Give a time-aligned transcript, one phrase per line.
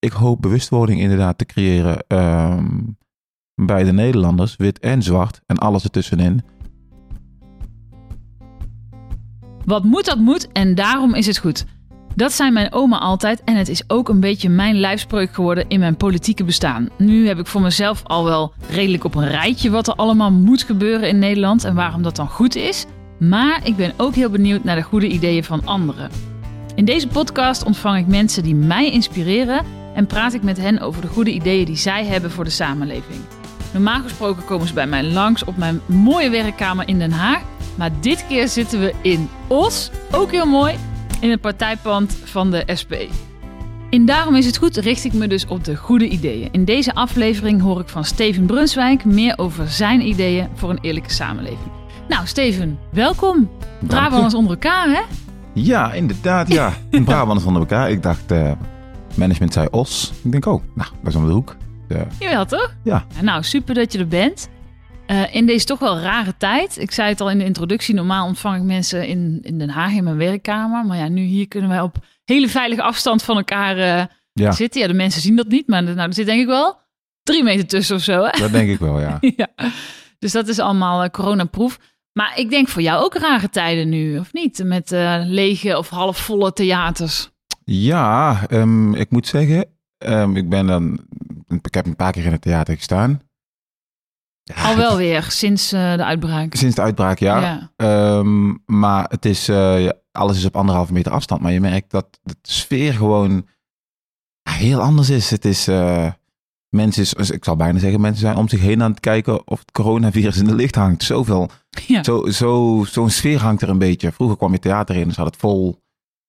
[0.00, 2.66] ik hoop bewustwording inderdaad te creëren ehm,
[3.54, 6.42] bij de Nederlanders, wit en zwart en alles ertussenin.
[9.64, 11.64] Wat moet, dat moet en daarom is het goed.
[12.14, 15.80] Dat zei mijn oma altijd en het is ook een beetje mijn lijfspreuk geworden in
[15.80, 16.88] mijn politieke bestaan.
[16.98, 20.62] Nu heb ik voor mezelf al wel redelijk op een rijtje wat er allemaal moet
[20.62, 22.86] gebeuren in Nederland en waarom dat dan goed is.
[23.18, 26.10] Maar ik ben ook heel benieuwd naar de goede ideeën van anderen.
[26.74, 29.64] In deze podcast ontvang ik mensen die mij inspireren
[30.00, 33.20] en praat ik met hen over de goede ideeën die zij hebben voor de samenleving.
[33.72, 37.42] Normaal gesproken komen ze bij mij langs op mijn mooie werkkamer in Den Haag.
[37.74, 40.74] Maar dit keer zitten we in Os, ook heel mooi,
[41.20, 42.94] in het partijpand van de SP.
[43.90, 46.48] In Daarom is het goed richt ik me dus op de goede ideeën.
[46.52, 51.10] In deze aflevering hoor ik van Steven Brunswijk meer over zijn ideeën voor een eerlijke
[51.12, 51.70] samenleving.
[52.08, 53.50] Nou, Steven, welkom.
[53.80, 55.02] Brabanders onder elkaar, hè?
[55.52, 56.72] Ja, inderdaad, ja.
[57.04, 57.90] Brabanders onder elkaar.
[57.90, 58.52] Ik dacht, eh,
[59.16, 60.12] management zei Os.
[60.22, 61.56] Ik denk, oh, nou, dat is om de hoek.
[61.88, 62.74] Uh, Jawel, toch?
[62.84, 64.48] ja, Nou, super dat je er bent.
[65.10, 66.78] Eh, in deze toch wel rare tijd.
[66.78, 67.94] Ik zei het al in de introductie.
[67.94, 70.84] Normaal ontvang ik mensen in, in Den Haag in mijn werkkamer.
[70.84, 74.80] Maar ja, nu hier kunnen wij op hele veilige afstand van elkaar eh, ja zitten.
[74.80, 75.66] Ja, de mensen zien dat niet.
[75.66, 76.78] Maar nou, er zit denk ik wel
[77.22, 78.24] drie meter tussen of zo.
[78.24, 78.38] Hè?
[78.38, 79.18] dat denk ik wel, ja.
[79.36, 79.48] ja.
[80.18, 81.78] Dus dat is allemaal uh, coronaproof.
[82.12, 84.64] Maar ik denk voor jou ook rare tijden nu, of niet?
[84.64, 84.90] Met
[85.24, 87.30] lege of halfvolle theaters.
[87.72, 89.64] Ja, ehm, ik moet zeggen,
[89.98, 91.00] ehm, ik ben dan,
[91.48, 93.20] ik heb een paar keer in het theater gestaan.
[94.42, 96.54] Ja, Al wel weer, sinds eh, de uitbraak.
[96.54, 97.40] Sinds de uitbraak, ja.
[97.40, 97.70] Ja.
[97.76, 101.40] Ehm, maar het is, eh, ja, alles is op anderhalve meter afstand.
[101.40, 103.46] Maar je merkt dat de sfeer gewoon
[104.50, 105.30] heel anders is.
[105.30, 106.12] Het is, eh,
[106.76, 109.58] mensen is, ik zal bijna zeggen, mensen zijn om zich heen aan het kijken of
[109.58, 111.02] het coronavirus in de licht hangt.
[111.02, 111.50] Zoveel,
[111.86, 112.02] Ja.
[112.02, 114.12] zo, zo, zo'n sfeer hangt er een beetje.
[114.12, 115.78] Vroeger kwam je theater in, dus had het vol.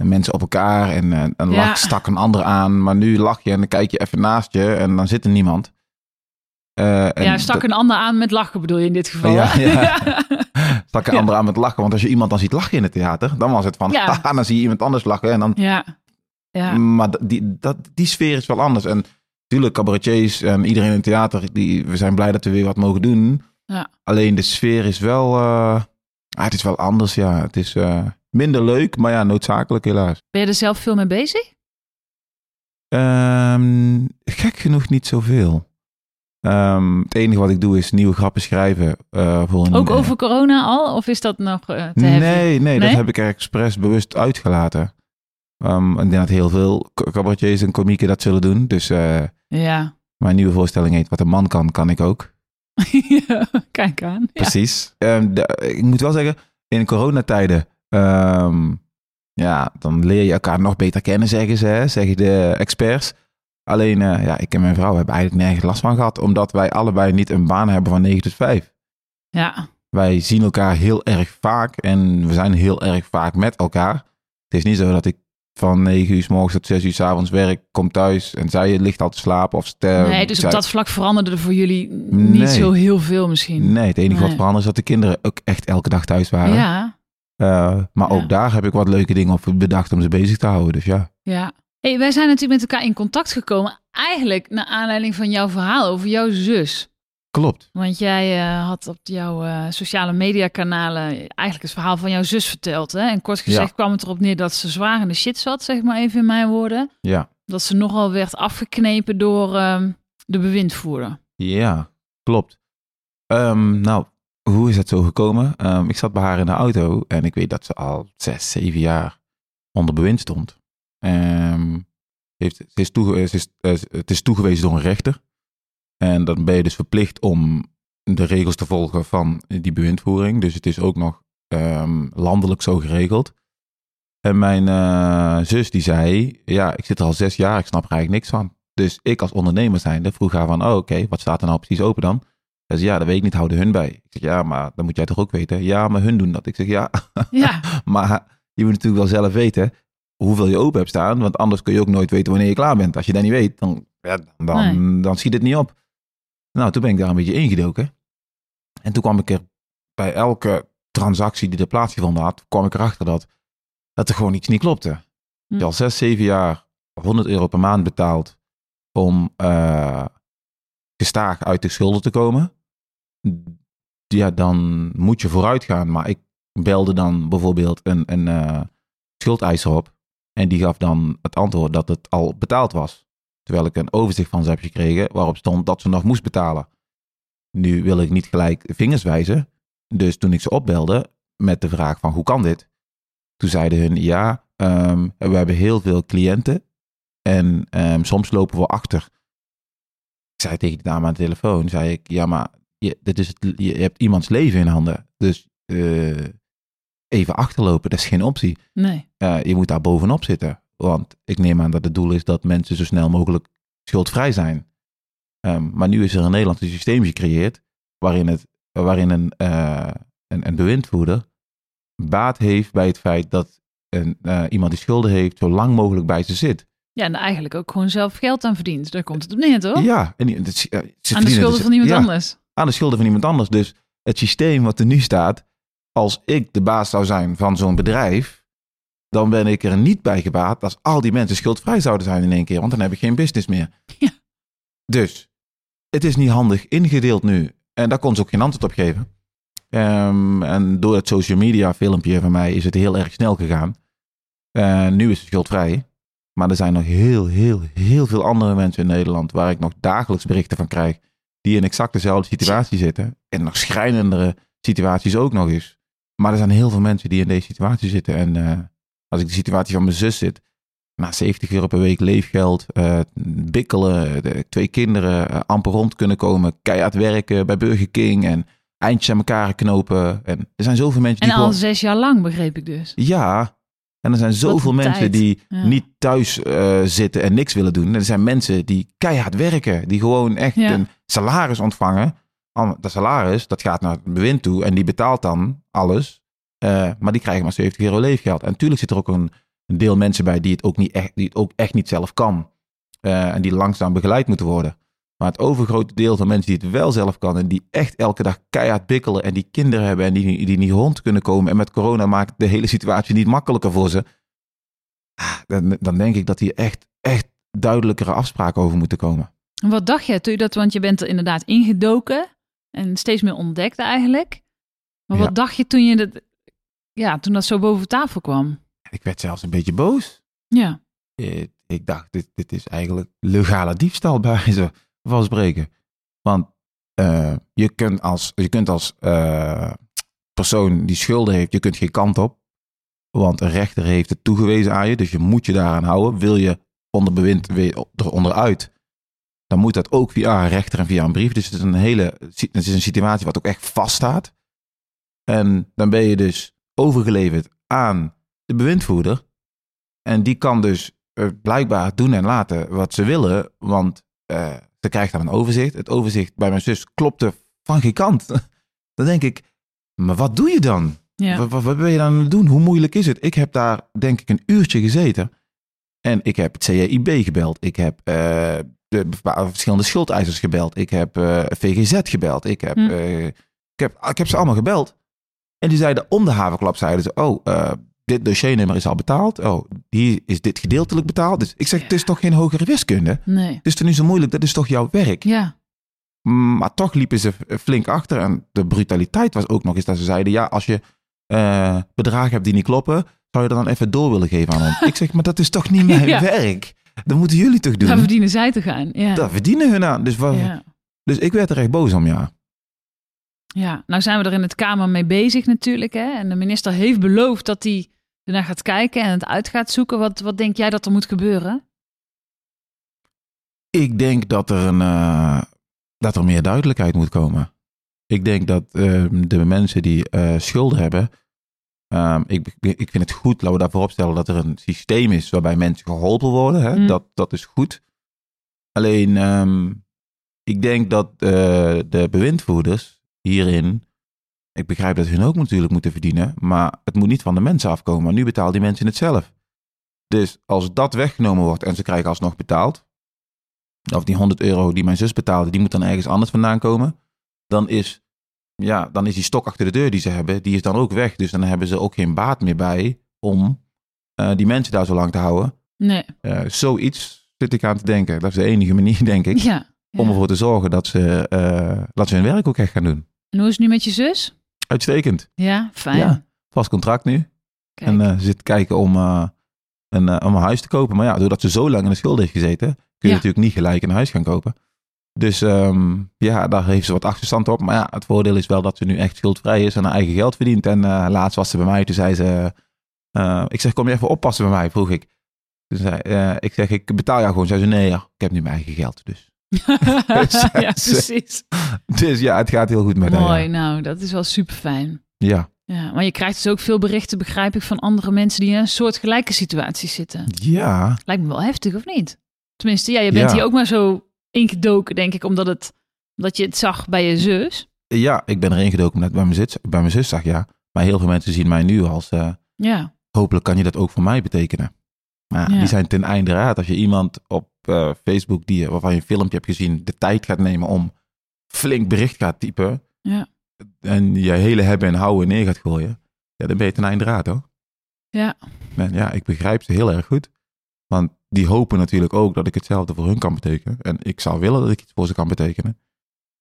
[0.01, 1.55] En mensen op elkaar en eh, een Ja.
[1.55, 2.83] lach stak een ander aan.
[2.83, 5.31] Maar nu lach je en dan kijk je even naast je en dan zit er
[5.31, 5.71] niemand.
[6.73, 9.31] Eh, en ja, stak een ander aan met lachen bedoel je in dit geval.
[9.31, 9.45] Ja,
[10.87, 11.81] stak een ander aan met lachen.
[11.81, 14.05] Want als je iemand dan ziet lachen in het theater, dan was het van, Ja.
[14.05, 15.31] haha, dan zie je iemand anders lachen.
[15.31, 15.83] En dan, ja.
[16.51, 16.71] ja.
[16.77, 18.85] Maar die, dat, die sfeer is wel anders.
[18.85, 19.03] En
[19.41, 22.77] natuurlijk, cabaretiers en iedereen in het theater, die, we zijn blij dat we weer wat
[22.77, 23.41] mogen doen.
[23.65, 23.87] Ja.
[24.03, 25.81] Alleen de sfeer is wel, eh,
[26.37, 27.41] ah, het is wel anders, ja.
[27.41, 27.75] Het is
[28.35, 30.21] minder leuk, maar ja, noodzakelijk helaas.
[30.29, 31.53] Ben je er zelf veel mee bezig?
[32.87, 35.69] Ehm, gek genoeg niet zoveel.
[36.39, 38.95] Ehm, het enige wat ik doe is nieuwe grappen schrijven.
[39.09, 40.95] eh, voor een, Ook over corona al?
[40.95, 42.19] Of is dat nog eh, te heavy?
[42.19, 42.97] Nee, nee, dat Nee?
[42.97, 44.93] heb ik er expres bewust uitgelaten.
[45.57, 48.67] Ehm, en ik denk dat heel veel ca- cabaretiers en komieken dat zullen doen.
[48.67, 49.95] Dus eh, Ja.
[50.17, 52.31] mijn nieuwe voorstelling heet Wat een man kan, kan ik ook.
[53.27, 54.21] Ja, Kijk aan.
[54.21, 54.41] Ja.
[54.41, 54.95] Precies.
[54.97, 56.35] De- ik moet wel zeggen,
[56.67, 58.71] in coronatijden, ehm,
[59.33, 63.13] ja, dan leer je elkaar nog beter kennen, zeggen ze, hè, zeggen de experts.
[63.63, 66.69] Alleen, eh, ja, ik en mijn vrouw hebben eigenlijk nergens last van gehad, omdat wij
[66.71, 68.73] allebei niet een baan hebben van 9 tot 5.
[69.29, 69.67] Ja.
[69.89, 73.93] Wij zien elkaar heel erg vaak en we zijn heel erg vaak met elkaar.
[73.93, 74.03] Het
[74.59, 75.17] is niet zo dat ik
[75.53, 78.79] van 9 uur s morgens tot 6 uur s avonds werk, kom thuis en zij
[78.79, 79.57] ligt al te slapen.
[79.57, 82.47] Of ster- nee, dus op dat vlak veranderde er voor jullie niet Nee.
[82.47, 83.71] zo heel veel misschien.
[83.71, 84.21] Nee, het enige Nee.
[84.27, 86.53] wat verandert is dat de kinderen ook echt elke dag thuis waren.
[86.55, 86.99] Ja,
[87.93, 88.15] maar Ja.
[88.15, 90.71] ook daar heb ik wat leuke dingen op bedacht om ze bezig te houden.
[90.73, 91.11] Dus ja.
[91.21, 91.51] ja.
[91.79, 93.79] Hey, wij zijn natuurlijk met elkaar in contact gekomen.
[93.91, 96.89] Eigenlijk naar aanleiding van jouw verhaal over jouw zus.
[97.31, 97.69] Klopt.
[97.73, 102.23] Want jij eh, had op jouw eh, sociale media kanalen eigenlijk het verhaal van jouw
[102.23, 102.91] zus verteld.
[102.91, 102.99] Hè?
[103.09, 103.73] En kort gezegd Ja.
[103.73, 106.25] kwam het erop neer dat ze zwaar in de shit zat, zeg maar even in
[106.25, 106.89] mijn woorden.
[107.01, 107.29] Ja.
[107.45, 109.91] Dat ze nogal werd afgeknepen door ehm,
[110.25, 111.19] de bewindvoerder.
[111.35, 111.89] Ja,
[112.23, 112.57] klopt.
[113.27, 114.05] Ehm, nou,
[114.51, 115.55] hoe is dat zo gekomen?
[115.55, 118.51] Ehm, ik zat bij haar in de auto en ik weet dat ze al zes,
[118.51, 119.19] zeven jaar
[119.71, 120.59] onder bewind stond.
[120.99, 121.79] Ehm,
[122.37, 125.21] heeft, eh, het is toegewezen door een rechter.
[125.97, 127.65] En dan ben je dus verplicht om
[128.03, 130.41] de regels te volgen van die bewindvoering.
[130.41, 133.33] Dus het is ook nog ehm, landelijk zo geregeld.
[134.19, 137.83] En mijn eh, zus die zei, ja, ik zit er al zes jaar, ik snap
[137.83, 138.55] er eigenlijk niks van.
[138.73, 141.81] Dus ik als ondernemer zijnde vroeg haar van, oh oké, wat staat er nou precies
[141.81, 142.23] open dan?
[142.77, 143.89] Zei, ja, dat weet ik niet, houden hun bij.
[143.89, 145.63] Ik zeg, ja, maar dan moet jij toch ook weten?
[145.63, 146.45] Ja, maar hun doen dat.
[146.45, 146.89] Ik zeg, ja,
[147.31, 149.73] Ja, maar je moet natuurlijk wel zelf weten
[150.23, 151.19] hoeveel je open hebt staan.
[151.19, 152.97] Want anders kun je ook nooit weten wanneer je klaar bent.
[152.97, 155.79] Als je dat niet weet, dan, ja, dan, dan schiet het niet op.
[156.51, 157.95] Nou, toen ben ik daar een beetje ingedoken.
[158.81, 159.47] En toen kwam ik er
[159.93, 163.27] bij elke transactie die er plaatsgevonden had, kwam ik erachter dat,
[163.93, 165.01] dat er gewoon iets niet klopte.
[165.47, 165.57] Hm.
[165.57, 166.67] Je al zes, zeven jaar
[167.01, 168.37] 100 euro per maand betaald
[168.91, 170.05] om eh,
[170.97, 172.53] gestaag uit de schulden te komen.
[174.07, 175.91] Ja, dan moet je vooruit gaan.
[175.91, 176.19] Maar ik
[176.51, 178.61] belde dan bijvoorbeeld een, een eh,
[179.17, 179.93] schuldeiser op.
[180.33, 183.05] En die gaf dan het antwoord dat het al betaald was.
[183.43, 186.67] Terwijl ik een overzicht van ze heb gekregen waarop stond dat ze nog moest betalen.
[187.57, 189.49] Nu wil ik niet gelijk vingers wijzen.
[189.87, 192.69] Dus toen ik ze opbelde met de vraag van hoe kan dit?
[193.35, 196.63] Toen zeiden hun ja, ehm, we hebben heel veel cliënten
[197.21, 199.09] en ehm, soms lopen we achter.
[200.35, 202.49] Ik zei tegen de dame aan de telefoon, zei ik, ja maar
[202.85, 205.07] je, dit is het, je hebt iemands leven in handen.
[205.17, 206.25] Dus eh,
[207.07, 208.57] even achterlopen, dat is geen optie.
[208.73, 209.07] Nee.
[209.17, 210.63] Eh, je moet daar bovenop zitten.
[210.75, 213.47] Want ik neem aan dat het doel is dat mensen zo snel mogelijk
[213.83, 214.67] schuldvrij zijn.
[215.39, 217.61] Ehm, maar nu is er in Nederland een systeem gecreëerd
[217.97, 219.91] waarin, het, waarin een, uh,
[220.27, 221.29] een, een bewindvoerder
[221.95, 226.05] baat heeft bij het feit dat een, uh, iemand die schulden heeft zo lang mogelijk
[226.05, 226.65] bij ze zit.
[226.93, 228.91] Ja, en eigenlijk ook gewoon zelf geld aan verdient.
[228.91, 229.81] Daar komt het op neer, toch?
[229.81, 230.13] Ja.
[230.17, 230.67] En, het,
[231.13, 232.37] aan de schulden dus, van iemand ja, anders.
[232.53, 233.49] Aan de schulden van iemand anders.
[233.49, 235.45] Dus het systeem wat er nu staat,
[235.91, 238.43] als ik de baas zou zijn van zo'n bedrijf,
[239.09, 242.31] dan ben ik er niet bij gebaat als al die mensen schuldvrij zouden zijn in
[242.31, 243.69] één keer, want dan heb ik geen business meer.
[243.97, 244.09] Ja.
[244.85, 245.29] Dus
[245.89, 247.51] het is niet handig ingedeeld nu.
[247.73, 249.07] En daar kon ze ook geen antwoord op geven.
[249.69, 253.75] Um, en door het social media filmpje van mij is het heel erg snel gegaan.
[254.57, 255.85] Uh, nu is het schuldvrij.
[256.33, 259.73] Maar er zijn nog heel, heel, heel veel andere mensen in Nederland waar ik nog
[259.79, 260.99] dagelijks berichten van krijg.
[261.41, 263.17] Die in exact dezelfde situatie zitten.
[263.29, 265.79] En nog schrijnendere situaties ook nog eens.
[266.15, 268.15] Maar er zijn heel veel mensen die in deze situatie zitten.
[268.15, 268.59] En uh,
[269.07, 270.41] als ik de situatie van mijn zus zit.
[270.95, 272.99] Na 70 euro per week leefgeld, uh,
[273.51, 278.45] bikkelen, de, twee kinderen, uh, amper rond kunnen komen, keihard werken bij Burger King en
[278.77, 280.21] eindjes aan elkaar knopen.
[280.25, 281.59] En er zijn zoveel mensen En die al gewoon...
[281.59, 282.93] zes jaar lang, begreep ik dus.
[282.95, 283.57] Ja,
[284.01, 285.13] en er zijn zoveel mensen tijd.
[285.13, 285.63] die Ja.
[285.65, 287.87] niet thuis uh, zitten en niks willen doen.
[287.87, 290.71] En er zijn mensen die keihard werken, die gewoon echt Ja.
[290.73, 292.15] een salaris ontvangen.
[292.79, 296.21] Dat salaris, dat gaat naar het bewind toe en die betaalt dan alles.
[296.63, 298.43] Uh, maar die krijgen maar 70 euro leefgeld.
[298.43, 299.31] En natuurlijk zit er ook een,
[299.65, 302.13] een deel mensen bij die het ook, niet echt, die het ook echt niet zelf
[302.13, 302.49] kan.
[303.01, 304.77] Uh, en die langzaam begeleid moeten worden.
[305.21, 308.23] Maar het overgrote deel van mensen die het wel zelf kan en die echt elke
[308.23, 311.51] dag keihard bikkelen en die kinderen hebben en die, die niet rond kunnen komen.
[311.51, 314.03] En met corona maakt de hele situatie niet makkelijker voor ze.
[315.15, 317.27] Ah, Dan, dan denk ik dat hier echt, echt
[317.57, 319.33] duidelijkere afspraken over moeten komen.
[319.63, 322.27] En Wat dacht jij toen je dat, want je bent er inderdaad ingedoken
[322.69, 324.41] en steeds meer ontdekte eigenlijk.
[325.05, 325.33] Maar wat Ja.
[325.33, 326.21] dacht je toen je dat,
[326.93, 328.59] ja, toen dat zo boven tafel kwam?
[328.89, 330.21] Ik werd zelfs een beetje boos.
[330.47, 330.81] Ja,
[331.15, 334.71] Eh, Ik dacht, dit, dit is eigenlijk legale diefstal bij wijze
[335.03, 335.69] van spreken.
[336.21, 336.47] Want
[336.99, 339.73] uh, je kunt als, je kunt als uh,
[340.33, 342.39] persoon die schulden heeft, je kunt geen kant op.
[343.17, 346.19] Want een rechter heeft het toegewezen aan je, dus je moet je daaraan houden.
[346.19, 346.59] Wil je
[346.89, 348.71] onder bewind weer eronderuit,
[349.47, 351.33] dan moet dat ook via een rechter en via een brief.
[351.33, 354.33] Dus het is een hele, het is een situatie wat ook echt vaststaat.
[355.23, 358.15] En dan ben je dus overgeleverd aan
[358.45, 359.23] de bewindvoerder.
[360.01, 364.89] En die kan dus uh, blijkbaar doen en laten wat ze willen, want uh, ze
[364.89, 365.73] krijgt dan een overzicht.
[365.73, 367.33] Het overzicht bij mijn zus klopte
[367.63, 368.27] van geen kant.
[368.95, 369.43] dan denk ik,
[370.01, 370.97] maar wat doe je dan?
[371.15, 371.47] ja.
[371.47, 372.47] Wat, wat, ben je dan aan het doen?
[372.47, 373.17] Hoe moeilijk is het?
[373.25, 375.31] Ik heb daar denk ik een uurtje gezeten.
[376.01, 377.57] En ik heb het CIB gebeld.
[377.65, 378.13] Ik heb uh,
[378.87, 380.77] de verschillende schuldeisers gebeld.
[380.77, 382.45] Ik heb uh, VGZ gebeld.
[382.45, 382.89] Ik heb, Hm.
[382.89, 383.35] uh, ik,
[383.75, 384.95] heb, ik heb ze allemaal gebeld.
[385.57, 387.45] En die zeiden om de havenklap, zeiden ze, oh,
[388.11, 389.39] dit dossiernummer is al betaald.
[389.39, 391.39] Oh, hier is dit gedeeltelijk betaald.
[391.39, 393.19] Dus ik zeg, het is toch geen hogere wiskunde?
[393.25, 393.55] Nee.
[393.55, 394.31] Het is toch niet zo moeilijk?
[394.31, 395.23] Dat is toch jouw werk?
[395.23, 395.55] Ja.
[396.57, 398.17] Maar toch liepen ze flink achter.
[398.17, 400.81] En de brutaliteit was ook nog eens dat ze zeiden, ja, als je
[401.33, 404.61] uh, bedragen hebt die niet kloppen, zou je dat dan even door willen geven aan
[404.67, 404.81] ons?
[404.81, 406.21] ik zeg, maar dat is toch niet mijn Ja.
[406.21, 406.73] werk?
[407.05, 407.87] Dat moeten jullie toch doen?
[407.89, 408.89] Daar verdienen zij te gaan.
[408.93, 409.15] Ja.
[409.15, 410.03] Daar verdienen hun aan.
[410.03, 410.63] Dus, wat, ja.
[411.03, 412.31] dus ik werd er echt boos om, ja.
[413.53, 415.93] Ja, nou zijn we er in het Kamer mee bezig natuurlijk.
[415.93, 416.11] Hè?
[416.11, 417.87] En de minister heeft beloofd dat hij
[418.23, 419.99] ernaar gaat kijken en het uit gaat zoeken.
[419.99, 421.65] Wat, wat denk jij dat er moet gebeuren?
[423.69, 425.41] Ik denk dat er, een, uh,
[425.97, 427.53] dat er meer duidelijkheid moet komen.
[428.05, 431.09] Ik denk dat uh, de mensen die uh, schulden hebben.
[431.93, 435.29] Um, ik, ik vind het goed, laten we daarvoor opstellen, dat er een systeem is
[435.29, 436.61] waarbij mensen geholpen worden.
[436.61, 436.75] Hè?
[436.75, 436.87] Mm.
[436.87, 437.83] Dat, dat is goed.
[438.71, 439.85] Alleen, um,
[440.43, 441.29] ik denk dat uh,
[441.87, 443.83] de bewindvoerders hierin.
[444.53, 447.69] Ik begrijp dat hun ook natuurlijk moeten verdienen, maar het moet niet van de mensen
[447.69, 448.03] afkomen.
[448.03, 449.33] Maar nu betalen die mensen het zelf.
[450.07, 452.85] Dus als dat weggenomen wordt en ze krijgen alsnog betaald,
[453.95, 456.99] of die 100 euro die mijn zus betaalde, die moet dan ergens anders vandaan komen,
[457.47, 458.03] dan is,
[458.55, 460.91] ja, dan is die stok achter de deur die ze hebben, die is dan ook
[460.91, 461.15] weg.
[461.15, 463.61] Dus dan hebben ze ook geen baat meer bij om
[464.21, 465.53] uh, die mensen daar zo lang te houden.
[465.77, 466.03] Nee.
[466.21, 468.19] Uh, zoiets zit ik aan te denken.
[468.19, 469.99] Dat is de enige manier, denk ik, ja, ja.
[469.99, 473.07] om ervoor te zorgen dat ze, uh, dat ze hun werk ook echt gaan doen.
[473.29, 474.40] En hoe is het nu met je zus?
[474.71, 475.29] Uitstekend.
[475.35, 475.97] Ja, fijn.
[475.97, 477.29] Ja, vast contract nu.
[477.73, 477.89] Kijk.
[477.89, 479.27] En uh, ze zit kijken om, uh,
[479.89, 480.95] een, uh, om een huis te kopen.
[480.95, 483.13] Maar ja, doordat ze zo lang in de schuld heeft gezeten, kun je Ja.
[483.13, 484.53] natuurlijk niet gelijk een huis gaan kopen.
[485.13, 487.61] Dus ehm, ja, daar heeft ze wat achterstand op.
[487.61, 490.13] Maar ja, het voordeel is wel dat ze nu echt schuldvrij is en haar eigen
[490.13, 490.65] geld verdient.
[490.65, 492.53] En eh, laatst was ze bij mij, toen zei ze...
[493.11, 495.07] eh, ik zeg, kom je even oppassen bij mij, vroeg ik.
[495.67, 497.47] Toen zei, eh, ik zeg, ik betaal jou gewoon.
[497.47, 499.05] Zei ze, nee, ja, ik heb nu mijn eigen geld.
[499.05, 499.30] Dus,
[500.53, 501.43] ja, precies.
[501.85, 503.21] dus ja, het gaat heel goed met haar.
[503.21, 503.47] Mooi, Ja.
[503.47, 505.03] nou, dat is wel super fijn.
[505.17, 505.49] ja.
[505.65, 508.55] Ja, maar je krijgt dus ook veel berichten, begrijp ik, van andere mensen die in
[508.57, 510.25] een soort gelijke situaties zitten.
[510.27, 512.17] Ja, Lijkt me wel heftig, of niet?
[512.55, 513.35] Tenminste, ja, je bent Ja.
[513.35, 515.73] hier ook maar zo ingedoken, denk ik, omdat, het,
[516.15, 517.67] omdat je het zag bij je zus.
[517.87, 520.47] ja, ik ben erin gedoken omdat ik bij mijn, zus, bij mijn zus zag, ja.
[520.71, 522.09] Maar heel veel mensen zien mij nu als...
[522.09, 524.75] eh, Ja, hopelijk kan je dat ook voor mij betekenen.
[525.31, 525.57] Maar Ja.
[525.57, 526.57] die zijn ten einde raad.
[526.57, 530.25] Als je iemand op eh, Facebook die, waarvan je een filmpje hebt gezien, de tijd
[530.25, 530.93] gaat nemen om
[531.47, 532.81] flink bericht gaat typen.
[533.01, 533.27] Ja.
[533.79, 535.99] En je hele hebben en houden neer gaat gooien.
[536.35, 537.49] Ja, dan ben je ten einde raad hoor.
[538.09, 538.35] ja,
[538.75, 540.29] En ja, ik begrijp ze heel erg goed.
[540.87, 543.77] Want die hopen natuurlijk ook dat ik hetzelfde voor hun kan betekenen.
[543.81, 545.77] En ik zou willen dat ik iets voor ze kan betekenen.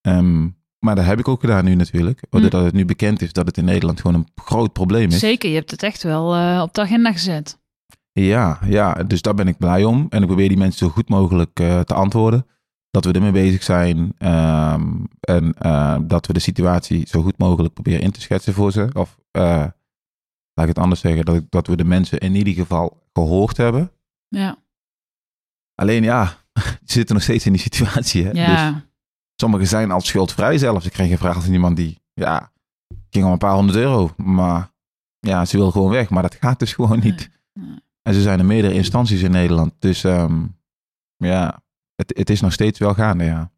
[0.00, 2.22] Ehm, maar dat heb ik ook gedaan nu natuurlijk.
[2.30, 5.18] Doordat het nu bekend is dat het in Nederland gewoon een groot probleem is.
[5.18, 5.48] zeker.
[5.48, 7.58] Je hebt het echt wel eh, op de agenda gezet.
[8.26, 10.06] Ja, ja, dus daar ben ik blij om.
[10.10, 12.46] En ik probeer die mensen zo goed mogelijk eh, te antwoorden.
[12.90, 14.12] Dat we ermee bezig zijn.
[14.18, 14.88] ehm,
[15.20, 18.88] en eh, dat we de situatie zo goed mogelijk proberen in te schetsen voor ze.
[18.92, 19.42] Of eh,
[20.54, 23.90] laat ik het anders zeggen, dat, dat we de mensen in ieder geval gehoord hebben.
[24.28, 24.56] Ja,
[25.74, 26.26] Alleen ja,
[26.62, 28.24] ze zitten nog steeds in die situatie.
[28.24, 28.30] Hè?
[28.30, 28.84] Dus ja,
[29.36, 30.86] sommigen zijn al schuldvrij zelfs.
[30.86, 32.50] Ik kreeg een vraag van iemand die, ja,
[33.10, 34.10] ging om een paar honderd euro.
[34.16, 34.70] Maar
[35.18, 36.10] ja, ze wil gewoon weg.
[36.10, 37.18] Maar dat gaat dus gewoon niet.
[37.18, 37.39] Nee.
[38.02, 39.72] En ze zijn er meerdere instanties in Nederland.
[39.78, 40.42] Dus ehm,
[41.16, 41.62] ja,
[41.94, 43.50] het, het is nog steeds wel gaande, ja.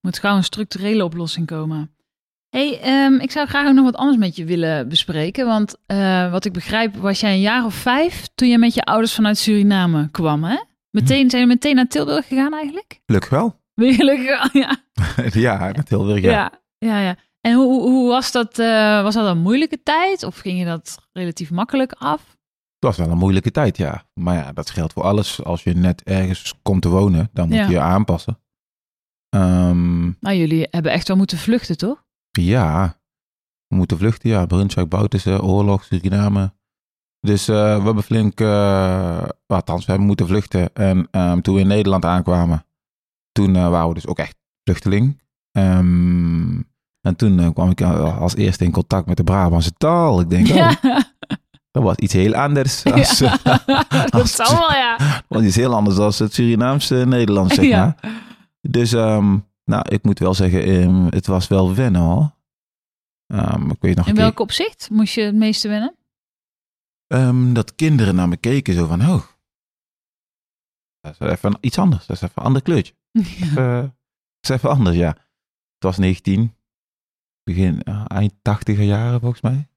[0.00, 1.94] moet gauw een structurele oplossing komen.
[2.48, 5.46] hey, ehm, ik zou graag ook nog wat anders met je willen bespreken.
[5.46, 8.82] Want eh, wat ik begrijp, was jij een jaar of vijf toen je met je
[8.82, 10.56] ouders vanuit Suriname kwam, hè?
[10.90, 13.00] Meteen, zijn je meteen naar Tilburg gegaan eigenlijk?
[13.06, 13.60] Gelukkig wel.
[13.76, 14.76] Gelukkig, ja.
[15.40, 16.30] ja, dat heel weer, ja.
[16.30, 17.16] Ja, ja, ja.
[17.40, 18.58] En hoe, hoe was dat?
[18.58, 20.22] eh, was dat een moeilijke tijd?
[20.22, 22.36] Of ging je dat relatief makkelijk af?
[22.82, 24.04] Het was wel een moeilijke tijd, ja.
[24.14, 25.44] Maar ja, dat geldt voor alles.
[25.44, 27.64] Als je net ergens komt te wonen, dan moet Ja.
[27.64, 28.38] je je aanpassen.
[29.28, 32.04] Ehm, Nou, jullie hebben echt wel moeten vluchten, toch?
[32.30, 33.00] ja,
[33.66, 34.46] we moeten vluchten, ja.
[34.46, 36.52] Brunswijk, Bouterse, oorlog, Suriname.
[37.20, 40.74] Dus eh, we hebben flink, eh, althans, we hebben moeten vluchten.
[40.74, 42.64] En ehm, toen we in Nederland aankwamen,
[43.32, 45.22] toen eh, waren we dus ook echt vluchteling.
[45.50, 46.60] Ehm,
[47.00, 50.20] en toen kwam ik als eerste in contact met de Brabantse taal.
[50.20, 51.11] Ik denk, oh, Ja,
[51.72, 52.84] dat was iets heel anders.
[52.84, 53.38] Als, Ja.
[54.10, 54.96] dat zal wel, ja.
[54.96, 57.96] Dat was iets heel anders dan het Surinaamse Nederlands, zeg Ja.
[58.00, 58.12] maar.
[58.60, 62.34] Dus, ehm, nou, ik moet wel zeggen, ehm, het was wel wennen hoor.
[63.26, 65.94] Ehm, ik weet nog In keer, welk opzicht moest je het meeste wennen?
[67.52, 69.22] dat kinderen naar me keken zo van, oh,
[71.00, 72.06] dat is even iets anders.
[72.06, 72.94] Dat is even een ander kleurtje.
[73.12, 73.92] Even, dat
[74.40, 75.08] is even anders, ja.
[75.08, 76.54] Het was 19,
[77.44, 79.68] begin, eh, eind 80er jaren volgens mij.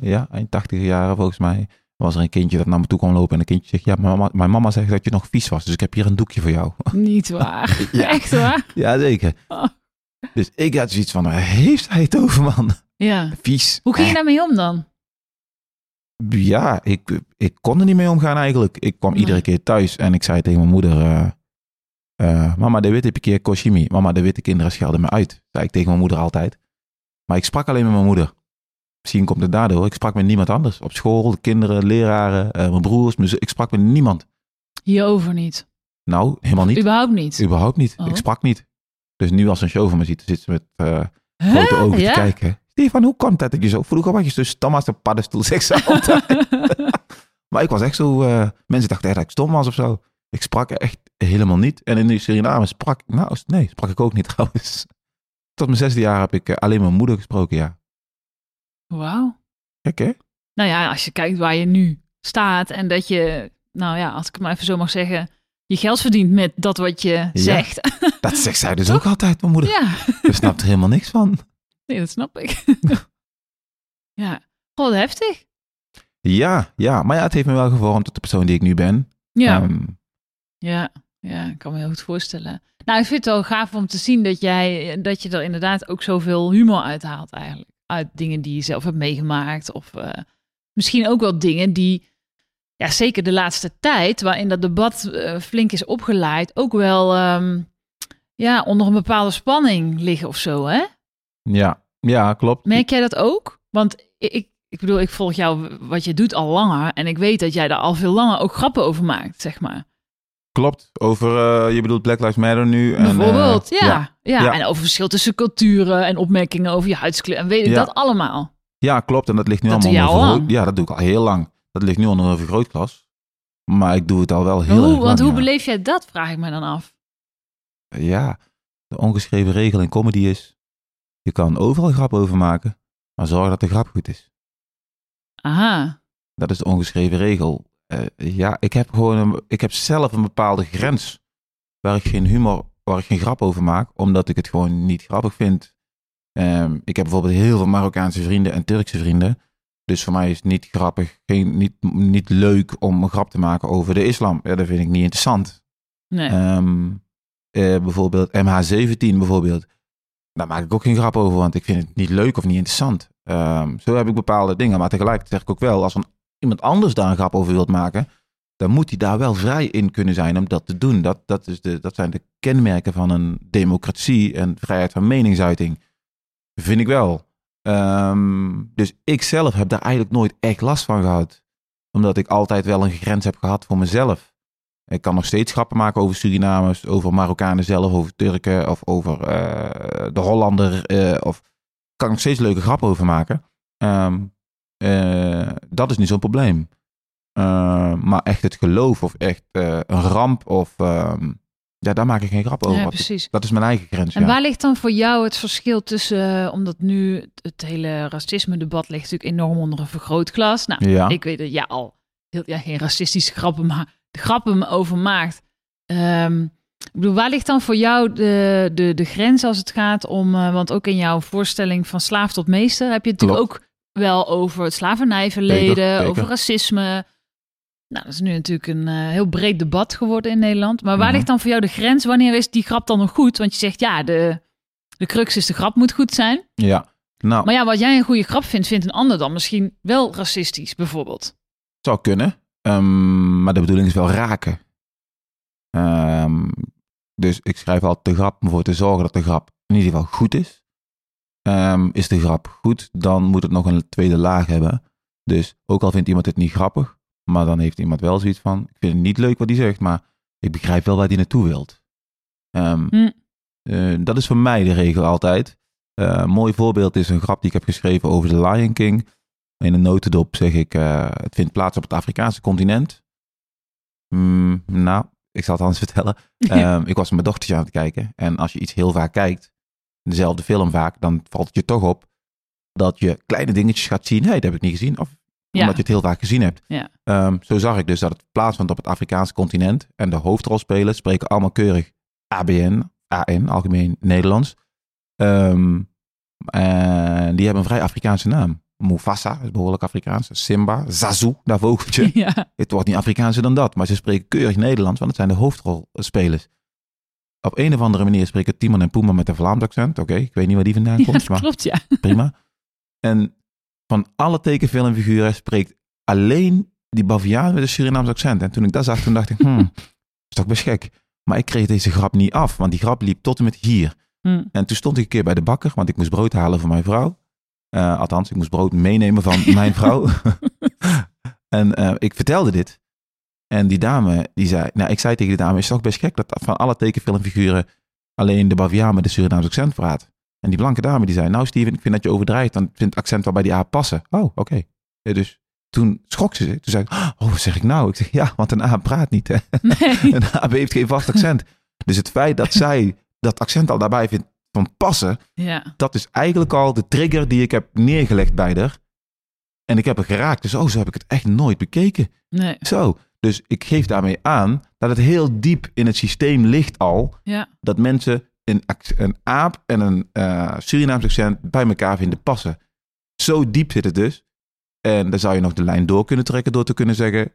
[0.00, 1.68] Ja, eind 80er jaren volgens mij.
[1.96, 3.94] Was er een kindje dat naar me toe kwam lopen en een kindje zegt, ja,
[3.98, 6.16] mijn mama, mijn mama zegt dat je nog vies was, dus ik heb hier een
[6.16, 6.72] doekje voor jou.
[6.92, 7.80] Niet waar.
[7.92, 8.08] Ja.
[8.08, 8.66] Echt waar?
[8.74, 9.32] Ja, zeker.
[9.48, 9.64] Oh.
[10.34, 12.70] Dus ik had zoiets van, heeft hij het over, man?
[12.96, 13.30] Ja.
[13.42, 13.80] Vies.
[13.82, 14.84] Hoe ging je daarmee om dan?
[16.28, 18.78] Ja, ik, ik kon er niet mee omgaan eigenlijk.
[18.78, 19.20] Ik kwam Nee.
[19.20, 21.00] iedere keer thuis en ik zei tegen mijn moeder...
[21.00, 21.26] eh,
[22.14, 23.86] eh, mama, de witte keer koshimi.
[23.88, 25.42] Mama, de witte kinderen schelden me uit.
[25.50, 26.58] Zei ik tegen mijn moeder altijd.
[27.24, 28.32] Maar ik sprak alleen met mijn moeder.
[29.02, 29.86] Misschien komt het daardoor.
[29.86, 30.78] Ik sprak met niemand anders.
[30.80, 33.16] Op school, de kinderen, leraren, eh, mijn broers.
[33.16, 34.26] Mijn ik sprak met niemand.
[34.82, 35.68] Hierover niet.
[36.04, 36.78] Nou, helemaal niet.
[36.78, 37.42] Überhaupt niet.
[37.42, 37.94] Überhaupt niet.
[37.96, 38.06] Oh.
[38.06, 38.66] Ik sprak niet.
[39.16, 41.00] Dus nu als een show van me ziet, zit ze met eh,
[41.36, 41.50] Huh?
[41.54, 42.12] grote ogen Ja?
[42.12, 42.58] te kijken.
[42.66, 43.82] Stefan, hoe komt dat dat je zo...
[43.82, 46.46] Vroeger was je zo stom als een paddenstoel, zegt ze altijd.
[47.54, 48.22] maar ik was echt zo...
[48.22, 50.00] eh, mensen dachten echt dat ik stom was of zo.
[50.28, 51.82] Ik sprak echt helemaal niet.
[51.82, 53.00] En in Suriname sprak...
[53.06, 54.86] Nou, nee, sprak ik ook niet trouwens.
[55.54, 57.78] Tot mijn zesde jaar heb ik alleen mijn moeder gesproken, ja.
[58.98, 59.40] Wauw.
[59.82, 60.12] Gek, hè?
[60.54, 64.26] Nou ja, als je kijkt waar je nu staat en dat je, nou ja, als
[64.26, 65.28] ik het maar even zo mag zeggen,
[65.66, 67.80] je geld verdient met dat wat je zegt.
[68.20, 69.70] Dat zegt zij dus ook altijd, mijn moeder.
[69.70, 69.88] Ja,
[70.22, 71.38] Je snapt er helemaal niks van.
[71.86, 72.64] nee, dat snap ik.
[74.22, 74.40] ja,
[74.74, 75.44] wat heftig.
[76.20, 77.02] Ja, ja.
[77.02, 79.08] Maar ja, het heeft me wel gevormd tot de persoon die ik nu ben.
[79.32, 79.82] Ja, Ehm,
[80.58, 82.62] ja, ja, ik kan me heel goed voorstellen.
[82.84, 85.88] Nou, ik vind het wel gaaf om te zien dat jij, dat je er inderdaad
[85.88, 87.70] ook zoveel humor uithaalt eigenlijk.
[87.92, 89.72] Uit dingen die je zelf hebt meegemaakt.
[89.72, 90.22] Of eh,
[90.72, 92.08] misschien ook wel dingen die,
[92.76, 97.60] ja, zeker de laatste tijd, waarin dat debat eh, flink is opgeleid, ook wel ehm,
[98.34, 100.84] ja, onder een bepaalde spanning liggen of zo, hè?
[101.42, 102.66] ja, ja, klopt.
[102.66, 103.60] Merk jij dat ook?
[103.70, 106.92] Want ik, ik, ik bedoel, ik volg jou wat je doet al langer.
[106.92, 109.84] En ik weet dat jij daar al veel langer ook grappen over maakt, zeg maar.
[110.52, 110.90] Klopt.
[111.00, 111.28] Over,
[111.66, 112.94] eh, je bedoelt Black Lives Matter nu.
[112.94, 114.16] En, Bijvoorbeeld, eh, ja.
[114.22, 114.42] Ja.
[114.42, 114.52] Ja.
[114.52, 117.36] En over verschil tussen culturen en opmerkingen over je huidskleur.
[117.36, 117.84] En weet ik Ja.
[117.84, 118.54] dat allemaal.
[118.78, 119.28] Ja, klopt.
[119.28, 121.50] En dat ligt nu Dat allemaal onder vergroot- Ja, dat doe ik al heel lang.
[121.70, 123.06] Dat ligt nu onder een vergrootglas.
[123.64, 125.02] Maar ik doe het al wel heel hoe, lang.
[125.02, 126.94] want hoe beleef jij dat, vraag ik me dan af.
[127.88, 128.38] Ja,
[128.86, 130.56] de ongeschreven regel in comedy is...
[131.22, 132.78] Je kan overal grap over maken,
[133.14, 134.30] maar zorg dat de grap goed is.
[135.42, 136.02] Aha.
[136.34, 137.64] Dat is de ongeschreven regel.
[137.92, 141.20] Eh, ja, ik heb gewoon een, ik heb zelf een bepaalde grens
[141.80, 145.02] waar ik geen humor, waar ik geen grap over maak, omdat ik het gewoon niet
[145.02, 145.74] grappig vind.
[146.32, 149.38] Ehm, ik heb bijvoorbeeld heel veel Marokkaanse vrienden en Turkse vrienden.
[149.84, 153.38] Dus voor mij is het niet grappig, geen, niet, niet leuk om een grap te
[153.38, 154.40] maken over de islam.
[154.42, 155.62] Ja, dat vind ik niet interessant.
[156.08, 156.28] Nee.
[156.28, 156.90] Ehm,
[157.50, 159.66] eh, bijvoorbeeld MH17 bijvoorbeeld.
[160.32, 162.56] Daar maak ik ook geen grap over, want ik vind het niet leuk of niet
[162.56, 163.10] interessant.
[163.22, 164.78] Ehm, zo heb ik bepaalde dingen.
[164.78, 166.04] Maar tegelijkertijd zeg ik ook wel, als een,
[166.42, 168.08] iemand anders daar een grap over wilt maken,
[168.56, 171.02] dan moet hij daar wel vrij in kunnen zijn om dat te doen.
[171.02, 175.80] Dat, dat, is de, dat zijn de kenmerken van een democratie en vrijheid van meningsuiting.
[176.54, 177.26] Vind ik wel.
[177.62, 181.42] Ehm, dus ik zelf heb daar eigenlijk nooit echt last van gehad.
[181.90, 184.34] Omdat ik altijd wel een grens heb gehad voor mezelf.
[184.84, 189.20] Ik kan nog steeds grappen maken over Surinamers, over Marokkanen zelf, over Turken of over
[189.20, 190.86] eh, de Hollander.
[190.86, 191.42] eh, of
[191.96, 193.44] kan nog steeds leuke grappen over maken.
[193.76, 194.24] Ehm,
[194.82, 196.68] eh, dat is niet zo'n probleem.
[197.32, 200.74] Ehm, maar echt het geloof of echt eh, een ramp of...
[200.76, 201.32] ehm,
[201.78, 202.80] ja, daar maak ik geen grap over.
[202.80, 203.28] ja, precies.
[203.30, 204.26] dat is mijn eigen grens, En ja.
[204.26, 209.02] waar ligt dan voor jou het verschil tussen, eh, omdat nu het hele racisme-debat ligt
[209.10, 210.66] natuurlijk enorm onder een vergrootglas.
[210.66, 211.08] Nou, Ja.
[211.08, 211.94] ik weet dat jij al
[212.28, 215.42] heel, ja, geen racistische grappen, maar de grappen over maakt.
[215.86, 220.06] Ehm, ik bedoel, waar ligt dan voor jou de, de, de grens als het gaat
[220.06, 223.60] om, eh, want ook in jouw voorstelling van slaaf tot meester heb je natuurlijk ook
[223.92, 227.04] wel over het slavernijverleden, over racisme.
[227.88, 230.82] Nou, dat is nu natuurlijk een eh, heel breed debat geworden in Nederland.
[230.82, 231.14] Maar waar Mhm.
[231.14, 232.04] ligt dan voor jou de grens?
[232.04, 233.38] Wanneer is die grap dan nog goed?
[233.38, 234.40] Want je zegt, ja, de,
[234.96, 236.48] de crux is de grap moet goed zijn.
[236.54, 239.78] Ja, nou, Maar ja, wat jij een goede grap vindt, vindt een ander dan misschien
[239.80, 241.36] wel racistisch, bijvoorbeeld.
[241.80, 242.34] zou kunnen.
[242.60, 244.60] Ehm, maar de bedoeling is wel raken.
[245.70, 246.48] Ehm,
[247.14, 249.90] dus ik schrijf altijd de grap om ervoor te zorgen dat de grap in ieder
[249.90, 250.61] geval goed is.
[251.42, 254.82] Ehm, is de grap goed, dan moet het nog een tweede laag hebben.
[255.24, 256.98] Dus ook al vindt iemand het niet grappig,
[257.30, 259.80] maar dan heeft iemand wel zoiets van: ik vind het niet leuk wat hij zegt,
[259.80, 260.02] maar
[260.38, 261.82] ik begrijp wel waar hij naartoe wilt.
[262.50, 263.10] Ehm, Hm.
[263.62, 265.58] eh, dat is voor mij de regel altijd.
[265.94, 269.08] Eh, een mooi voorbeeld is een grap die ik heb geschreven over de Lion King.
[269.64, 273.02] In een notendop zeg ik, eh, het vindt plaats op het Afrikaanse continent.
[274.14, 276.16] Mm, nou, ik zal het anders vertellen.
[276.38, 278.12] Ehm, ik was met mijn dochtertje aan het kijken.
[278.16, 279.51] En als je iets heel vaak kijkt,
[280.02, 282.06] dezelfde film vaak, dan valt het je toch op
[282.72, 284.22] dat je kleine dingetjes gaat zien.
[284.22, 284.98] Hé, hey, dat heb ik niet gezien.
[284.98, 285.16] Of
[285.50, 285.60] Ja.
[285.60, 286.62] omdat je het heel vaak gezien hebt.
[286.66, 286.88] Ja.
[287.04, 289.88] Ehm, zo zag ik dus dat het plaatsvindt op het Afrikaanse continent.
[289.96, 291.90] En de hoofdrolspelers spreken allemaal keurig
[292.28, 294.54] ABN, AN, Algemeen Nederlands.
[295.16, 295.80] Ehm,
[296.46, 298.62] en die hebben een vrij Afrikaanse naam.
[298.76, 300.28] Mufasa is behoorlijk Afrikaans.
[300.32, 302.10] Simba, Zazu, dat vogeltje.
[302.24, 302.52] ja.
[302.56, 305.44] Het wordt niet Afrikaanser dan dat, maar ze spreken keurig Nederlands, want het zijn de
[305.44, 306.48] hoofdrolspelers.
[307.46, 309.98] Op een of andere manier spreken Timon en Puma met een Vlaams accent.
[309.98, 311.78] Oké, ik weet niet waar die vandaan komt, maar klopt, ja.
[312.00, 312.34] prima.
[313.00, 313.34] En
[313.86, 315.74] van alle tekenfilmfiguren spreekt
[316.04, 318.42] alleen die Baviaan met een Surinaams accent.
[318.42, 319.72] En toen ik dat zag, toen dacht ik, hmm,
[320.28, 320.90] is toch best gek.
[321.24, 323.94] Maar ik kreeg deze grap niet af, want die grap liep tot en met hier.
[324.20, 324.44] Hm.
[324.52, 326.68] En toen stond ik een keer bij de bakker, want ik moest brood halen voor
[326.68, 327.18] mijn vrouw.
[327.68, 330.06] Eh, althans, ik moest brood meenemen van mijn vrouw.
[331.48, 332.80] en eh, ik vertelde dit.
[333.52, 336.16] En die dame, die zei, nou, ik zei tegen die dame, is toch best gek
[336.16, 337.66] dat van alle tekenfilmfiguren
[338.14, 340.10] alleen de Baviaan met een Surinaams accent praat.
[340.40, 342.94] En die blanke dame die zei, nou Steven, ik vind dat je overdrijft, dan vindt
[342.94, 344.02] het accent wel bij die aap passen.
[344.10, 344.62] Oh, oké.
[345.02, 346.52] Ja, dus toen schrok ze zich.
[346.60, 347.88] Toen zei ik, oh, wat zeg ik nou?
[347.88, 349.28] Ik zeg, ja, want een aap praat niet.
[349.28, 349.36] Hè?
[349.62, 349.98] Nee.
[350.14, 351.42] Een aap heeft geen vast accent.
[351.84, 355.74] Dus het feit dat zij dat accent al daarbij vindt van passen, Ja.
[355.76, 358.78] dat is eigenlijk al de trigger die ik heb neergelegd bij haar.
[359.64, 360.42] En ik heb er geraakt.
[360.42, 362.08] Dus oh, zo heb ik het echt nooit bekeken.
[362.28, 362.56] Nee.
[362.60, 362.98] Zo.
[363.26, 367.14] Dus ik geef daarmee aan dat het heel diep in het systeem ligt al.
[367.22, 367.48] Ja.
[367.60, 368.62] Dat mensen een,
[368.96, 372.58] een aap en een eh Surinaams accent bij elkaar vinden passen.
[373.22, 374.24] Zo diep zit het dus.
[374.80, 377.32] En dan zou je nog de lijn door kunnen trekken door te kunnen zeggen...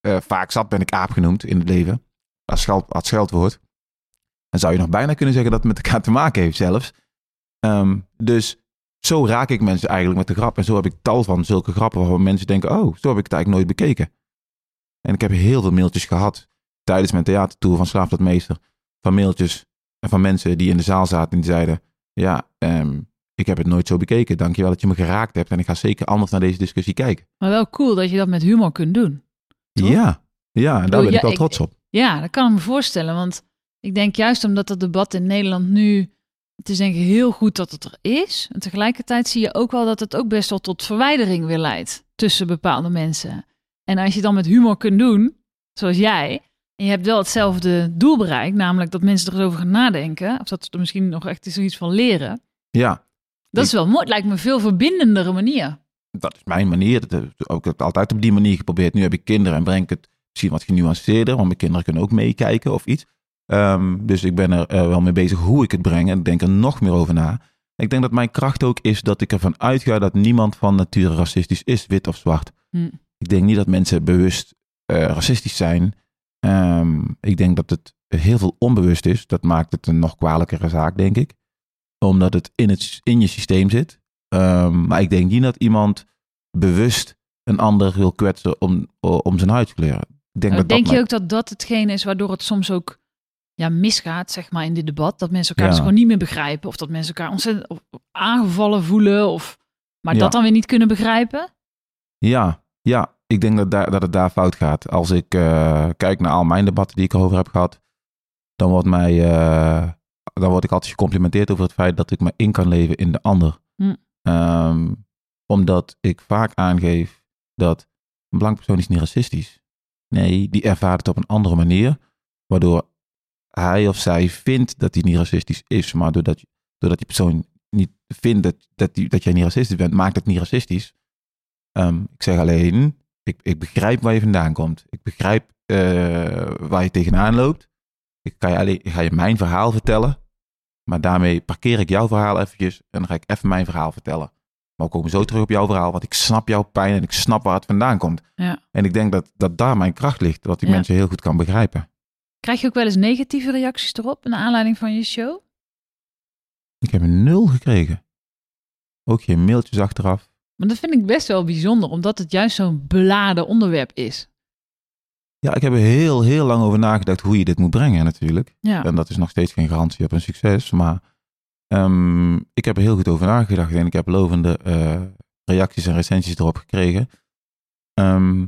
[0.00, 2.04] eh, vaak zat ben ik aap genoemd in het leven.
[2.44, 3.60] Als, scheld, als scheldwoord.
[4.48, 6.92] Dan zou je nog bijna kunnen zeggen dat het met elkaar te maken heeft zelfs.
[7.58, 8.58] Ehm, dus
[8.98, 10.56] zo raak ik mensen eigenlijk met de grap.
[10.56, 12.70] En zo heb ik tal van zulke grappen waarvan mensen denken...
[12.70, 14.12] oh, zo heb ik het eigenlijk nooit bekeken.
[15.06, 16.48] En ik heb heel veel mailtjes gehad
[16.84, 18.58] tijdens mijn theatertour van Slaaf tot Meester.
[19.00, 19.64] Van mailtjes
[19.98, 21.80] en van mensen die in de zaal zaten en die zeiden...
[22.12, 23.00] ja, ehm,
[23.34, 24.36] ik heb het nooit zo bekeken.
[24.36, 25.50] Dankjewel dat je me geraakt hebt.
[25.50, 27.26] En ik ga zeker anders naar deze discussie kijken.
[27.38, 29.22] Maar wel cool dat je dat met humor kunt doen.
[29.72, 29.88] Toch?
[29.88, 31.72] Ja, ja, en daar bedoel, ben ik wel trots op.
[31.90, 33.14] Ja, dat kan ik me voorstellen.
[33.14, 33.42] Want
[33.80, 36.08] ik denk juist omdat dat debat in Nederland nu...
[36.54, 38.48] Het is denk ik heel goed dat het er is.
[38.52, 42.04] En tegelijkertijd zie je ook wel dat het ook best wel tot verwijdering weer leidt
[42.14, 43.44] tussen bepaalde mensen.
[43.84, 45.36] En als je dan met humor kunt doen,
[45.72, 46.40] zoals jij,
[46.76, 50.40] en je hebt wel hetzelfde doel bereikt, namelijk dat mensen er eens over gaan nadenken,
[50.40, 52.40] of dat ze er misschien nog echt zoiets van leren.
[52.70, 53.04] Ja,
[53.50, 53.98] Dat is wel mooi.
[53.98, 55.78] Het lijkt me een veel verbindendere manier.
[56.10, 57.00] dat is mijn manier.
[57.00, 58.94] Dat heb ik ook altijd op die manier geprobeerd.
[58.94, 62.02] Nu heb ik kinderen en breng ik het misschien wat genuanceerder, want mijn kinderen kunnen
[62.02, 63.04] ook meekijken of iets.
[63.46, 66.24] Ehm, dus ik ben er eh, wel mee bezig hoe ik het breng en ik
[66.24, 67.40] denk er nog meer over na.
[67.76, 71.14] Ik denk dat mijn kracht ook is dat ik ervan uitga dat niemand van nature
[71.14, 72.50] racistisch is, wit of zwart.
[72.70, 72.88] Hm.
[73.24, 75.94] Ik denk niet dat mensen bewust eh, racistisch zijn.
[76.38, 79.26] Ehm, ik denk dat het heel veel onbewust is.
[79.26, 81.34] Dat maakt het een nog kwalijkere zaak, denk ik.
[81.98, 84.00] Omdat het in, het, in je systeem zit.
[84.28, 86.04] Ehm, maar ik denk niet dat iemand
[86.58, 90.00] bewust een ander wil kwetsen om, om zijn huidskleur.
[90.32, 93.00] Ik denk, dat denk dat je ook dat dat hetgene is waardoor het soms ook
[93.54, 95.18] ja, misgaat, zeg maar, in dit debat?
[95.18, 95.70] Dat mensen elkaar Ja.
[95.70, 96.68] dus gewoon niet meer begrijpen.
[96.68, 99.28] Of dat mensen elkaar ontzettend aangevallen voelen.
[99.28, 99.58] Of,
[100.00, 100.20] maar Ja.
[100.20, 101.48] dat dan weer niet kunnen begrijpen?
[102.18, 104.90] Ja, ja, ik denk dat, daar, dat het daar fout gaat.
[104.90, 107.82] Als ik eh, kijk naar al mijn debatten die ik erover heb gehad,
[108.54, 109.90] dan, wordt mij, eh,
[110.32, 113.12] dan word ik altijd gecomplimenteerd over het feit dat ik me in kan leven in
[113.12, 113.60] de ander.
[113.76, 113.94] Hm.
[114.22, 114.92] Ehm,
[115.46, 117.22] omdat ik vaak aangeef
[117.54, 117.88] dat
[118.28, 119.60] een blank persoon is niet racistisch.
[120.08, 121.98] Nee, die ervaart het op een andere manier,
[122.46, 122.88] waardoor
[123.50, 126.44] hij of zij vindt dat hij niet racistisch is, maar doordat,
[126.78, 130.26] doordat die persoon niet vindt dat, dat, die, dat jij niet racistisch bent, maakt het
[130.26, 130.94] niet racistisch.
[131.74, 134.84] Ehm, ik zeg alleen, ik, ik begrijp waar je vandaan komt.
[134.88, 137.68] Ik begrijp eh, waar je tegenaan loopt.
[138.22, 140.18] Ik ga je, alleen, ik ga je mijn verhaal vertellen.
[140.88, 144.32] Maar daarmee parkeer ik jouw verhaal eventjes en dan ga ik even mijn verhaal vertellen.
[144.76, 147.12] Maar we komen zo terug op jouw verhaal, want ik snap jouw pijn en ik
[147.12, 148.20] snap waar het vandaan komt.
[148.34, 148.58] Ja.
[148.70, 150.74] En ik denk dat, dat daar mijn kracht ligt, dat die Ja.
[150.74, 151.90] mensen heel goed kan begrijpen.
[152.40, 155.40] Krijg je ook wel eens negatieve reacties erop, naar aanleiding van je show?
[156.78, 158.04] Ik heb een nul gekregen.
[159.04, 160.30] Ook geen mailtjes achteraf.
[160.56, 164.28] Maar dat vind ik best wel bijzonder, omdat het juist zo'n beladen onderwerp is.
[165.38, 168.56] Ja, ik heb er heel, heel lang over nagedacht hoe je dit moet brengen natuurlijk.
[168.60, 170.70] Ja, En dat is nog steeds geen garantie op een succes.
[170.70, 171.02] Maar
[171.66, 173.72] ehm, ik heb er heel goed over nagedacht.
[173.72, 175.02] En ik heb lovende eh,
[175.44, 177.08] reacties en recensies erop gekregen.
[177.94, 178.46] Ehm,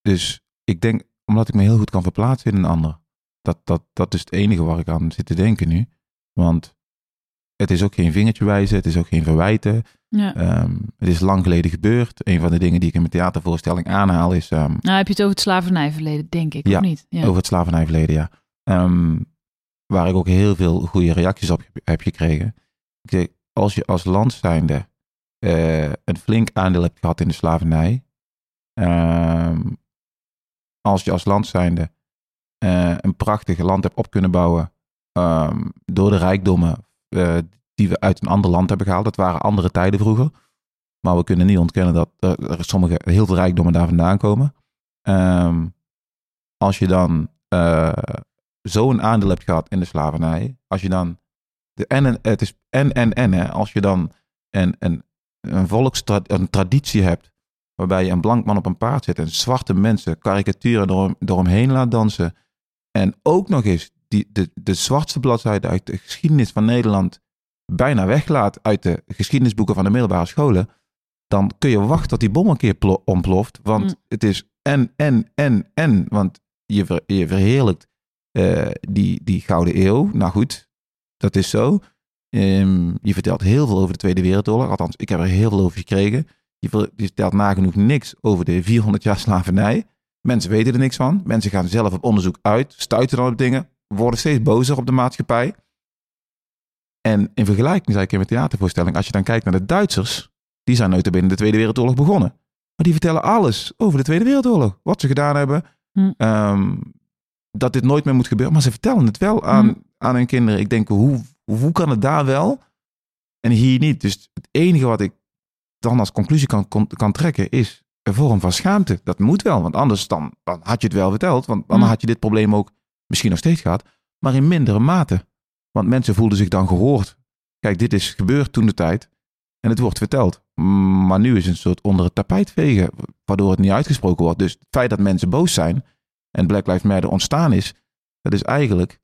[0.00, 2.98] dus ik denk, omdat ik me heel goed kan verplaatsen in een ander.
[3.40, 5.88] Dat, dat, dat is het enige waar ik aan zit te denken nu.
[6.32, 6.76] Want
[7.56, 8.76] het is ook geen vingertje wijzen.
[8.76, 9.82] Het is ook geen verwijten.
[10.16, 10.34] Ja.
[10.34, 12.28] Ehm, het is lang geleden gebeurd.
[12.28, 14.50] Een van de dingen die ik in mijn theatervoorstelling aanhaal is...
[14.50, 17.06] ehm, Nou, heb je het over het slavernijverleden, denk ik, Ja, of niet?
[17.08, 17.22] Ja.
[17.22, 18.30] over het slavernijverleden, ja.
[18.62, 19.18] Ehm,
[19.86, 22.54] waar ik ook heel veel goede reacties op heb- gekregen.
[23.02, 24.88] Ik zeg, als je als land zijnde
[25.38, 28.04] eh, een flink aandeel hebt gehad in de slavernij.
[30.80, 31.90] als je als land zijnde
[32.58, 34.72] eh, een prachtig land hebt op kunnen bouwen
[35.84, 37.36] door de rijkdommen eh,
[37.80, 39.04] die we uit een ander land hebben gehaald.
[39.04, 40.30] Dat waren andere tijden vroeger.
[41.00, 44.54] Maar we kunnen niet ontkennen dat er, er sommige, heel veel rijkdommen daar vandaan komen.
[45.02, 45.66] Ehm,
[46.56, 47.92] als je dan eh,
[48.62, 51.18] zo'n aandeel hebt gehad in de slavernij, als je dan
[51.72, 54.12] de en, het is en en en, hè, als je dan
[54.50, 55.02] een, een,
[55.40, 57.32] een volkstrad, een traditie hebt
[57.74, 61.48] waarbij je een blank man op een paard zet en zwarte mensen karikaturen door, door
[61.48, 62.36] laat dansen
[62.90, 67.20] en ook nog eens die, de, de zwartste bladzijde uit de geschiedenis van Nederland
[67.70, 70.68] bijna weglaat uit de geschiedenisboeken van de middelbare scholen,
[71.26, 73.58] dan kun je wachten tot die bom een keer plo- ontploft.
[73.62, 73.94] Want Mm.
[74.08, 76.06] het is en, en, en, en.
[76.08, 77.88] Want je, ver, je verheerlijkt
[78.30, 80.10] eh, die, die Gouden Eeuw.
[80.12, 80.68] Nou goed,
[81.16, 81.78] dat is zo.
[82.28, 84.70] Ehm, je vertelt heel veel over de Tweede Wereldoorlog.
[84.70, 86.26] Althans, ik heb er heel veel over gekregen.
[86.58, 89.84] Je vertelt nagenoeg niks over de 400 jaar slavernij.
[90.20, 91.22] Mensen weten er niks van.
[91.24, 94.92] Mensen gaan zelf op onderzoek uit, stuiten dan op dingen, worden steeds bozer op de
[94.92, 95.54] maatschappij.
[97.00, 100.30] En in vergelijking, zei ik in mijn theatervoorstelling, als je dan kijkt naar de Duitsers,
[100.64, 102.28] die zijn nooit binnen de Tweede Wereldoorlog begonnen.
[102.76, 104.78] Maar die vertellen alles over de Tweede Wereldoorlog.
[104.82, 105.64] Wat ze gedaan hebben.
[105.92, 106.12] Hm.
[106.16, 106.76] ehm,
[107.50, 108.52] dat dit nooit meer moet gebeuren.
[108.54, 109.74] Maar ze vertellen het wel aan, Hm.
[109.98, 110.60] aan hun kinderen.
[110.60, 112.62] Ik denk, hoe, hoe kan het daar wel
[113.40, 114.00] en hier niet?
[114.00, 115.12] Dus het enige wat ik
[115.78, 119.00] dan als conclusie kan, kan, kan trekken is een vorm van schaamte.
[119.04, 121.46] Dat moet wel, want anders dan, dan had je het wel verteld.
[121.46, 121.86] Want dan Hm.
[121.86, 122.70] had je dit probleem ook
[123.06, 123.84] misschien nog steeds gehad.
[124.18, 125.26] Maar in mindere mate.
[125.70, 127.16] Want mensen voelden zich dan gehoord.
[127.58, 129.08] Kijk, dit is gebeurd toen de tijd.
[129.60, 130.42] En het wordt verteld.
[130.54, 132.90] Maar nu is het een soort onder het tapijt vegen.
[133.24, 134.38] Waardoor het niet uitgesproken wordt.
[134.38, 135.84] Dus het feit dat mensen boos zijn.
[136.30, 137.74] En Black Lives Matter ontstaan is.
[138.20, 139.00] Dat is eigenlijk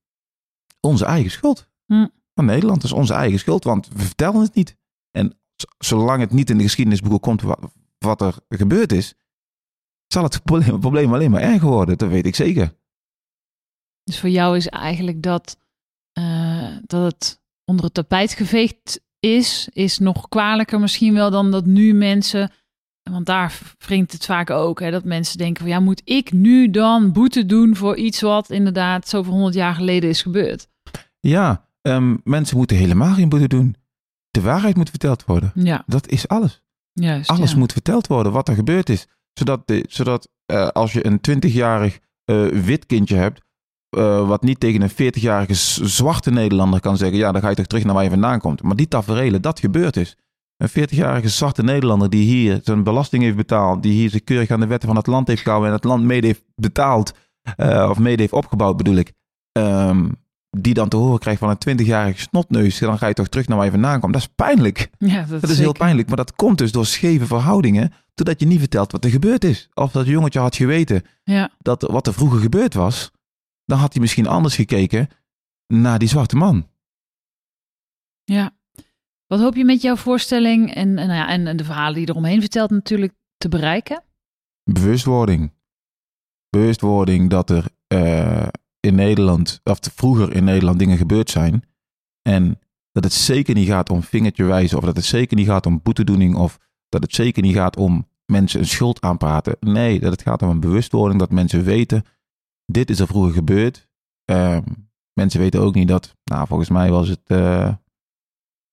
[0.81, 1.71] onze eigen schuld.
[1.87, 2.07] Hm.
[2.35, 2.85] Van Nederland.
[2.85, 3.65] Is onze eigen schuld.
[3.65, 4.77] Want we vertellen het niet.
[5.11, 5.39] En
[5.79, 7.43] zolang het niet in de geschiedenisboeken komt
[7.99, 9.15] wat, er gebeurd is.
[10.07, 11.99] Zal het probleem, probleem alleen maar erger worden.
[11.99, 12.75] Dat weet ik zeker.
[14.05, 15.59] Dus voor jou is eigenlijk dat,
[16.19, 21.67] uh, dat het onder het tapijt geveegd is, is nog kwalijker misschien wel dan dat
[21.67, 22.53] nu mensen,
[23.11, 26.71] want daar wringt het vaak ook, hè, dat mensen denken van ja, moet ik nu
[26.71, 30.69] dan boete doen voor iets wat inderdaad zoveel honderd jaar geleden is gebeurd?
[31.21, 33.77] Ja, um, mensen moeten helemaal geen boete doen.
[34.31, 35.53] De waarheid moet verteld worden.
[35.55, 35.83] Ja.
[35.87, 36.63] Dat is alles.
[36.93, 37.59] Juist, alles ja.
[37.59, 39.07] moet verteld worden wat er gebeurd is.
[39.33, 41.99] Zodat, de, zodat uh, als je een 20-jarig
[42.31, 43.41] uh, wit kindje hebt,
[43.91, 47.67] uh, wat niet tegen een 40-jarige zwarte Nederlander kan zeggen: ja, dan ga je toch
[47.67, 48.63] terug naar waar je vandaan komt.
[48.63, 50.17] Maar die taferelen, dat gebeurd is.
[50.57, 54.61] Een 40-jarige zwarte Nederlander die hier zijn belasting heeft betaald, die hier zich keurig aan
[54.61, 57.13] de wetten van het land heeft gehouden en het land mede heeft betaald,
[57.57, 59.13] uh, of mede heeft opgebouwd bedoel ik,
[59.53, 60.15] um,
[60.51, 63.57] die dan te horen krijgt van een 20-jarige snotneus, dan ga je toch terug naar
[63.57, 64.13] waar je vandaan komt.
[64.13, 64.91] Dat is pijnlijk.
[64.99, 65.63] Ja, dat, dat is zeker.
[65.63, 69.11] heel pijnlijk, maar dat komt dus door scheve verhoudingen, doordat je niet vertelt wat er
[69.11, 69.69] gebeurd is.
[69.75, 71.51] Of dat jongetje had geweten ja.
[71.59, 73.11] dat wat er vroeger gebeurd was,
[73.67, 75.09] dan had hij misschien anders gekeken
[75.67, 76.69] naar die zwarte man.
[78.25, 78.55] Ja.
[79.27, 82.11] Wat hoop je met jouw voorstelling en, en, nou ja, en de verhalen die je
[82.11, 84.05] eromheen vertelt natuurlijk te bereiken?
[84.63, 85.53] Bewustwording.
[86.49, 88.49] Bewustwording dat er uh,
[88.81, 91.65] in Nederland, of vroeger in Nederland dingen gebeurd zijn.
[92.23, 92.59] En
[92.93, 95.83] dat het zeker niet gaat om vingertje wijzen, of dat het zeker niet gaat om
[95.83, 99.57] boetedoening, of dat het zeker niet gaat om mensen een schuld aanpraten.
[99.61, 102.05] Nee, dat het gaat om een bewustwording, dat mensen weten,
[102.67, 103.89] dit is er vroeger gebeurd.
[104.31, 104.59] Uh,
[105.13, 107.75] mensen weten ook niet dat, nou volgens mij was het uh,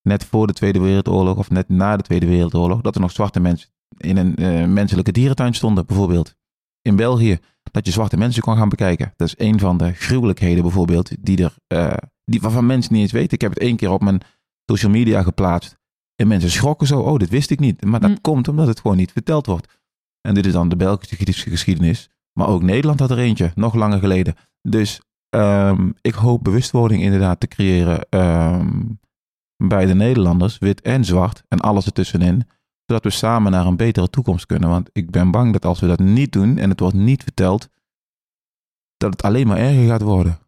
[0.02, 3.40] net voor de Tweede Wereldoorlog of net na de Tweede Wereldoorlog, dat er nog zwarte
[3.40, 6.36] mensen in een uh, menselijke dierentuin stonden, bijvoorbeeld.
[6.82, 7.40] In België,
[7.72, 9.14] dat je zwarte mensen kon gaan bekijken.
[9.16, 13.12] Dat is een van de gruwelijkheden bijvoorbeeld, die er, uh, die, waarvan mensen niet eens
[13.12, 13.34] weten.
[13.34, 14.22] Ik heb het één keer op mijn
[14.66, 15.78] social media geplaatst.
[16.16, 17.86] En mensen schrokken zo, oh, dit wist ik niet.
[17.86, 18.22] Maar dat mm.
[18.22, 19.82] komt omdat het gewoon niet verteld wordt.
[20.22, 22.10] En dit is dan de Belgische geschiedenis.
[22.34, 24.36] Maar ook Nederland had er eentje, nog langer geleden.
[24.62, 29.00] Dus um, ik hoop bewustwording inderdaad te creëren um,
[29.58, 32.48] bij de Nederlanders, wit en zwart, en alles ertussenin.
[32.86, 34.70] Zodat we samen naar een betere toekomst kunnen.
[34.70, 37.70] Want ik ben bang dat als we dat niet doen en het wordt niet verteld,
[38.98, 40.40] dat het alleen maar erger gaat worden.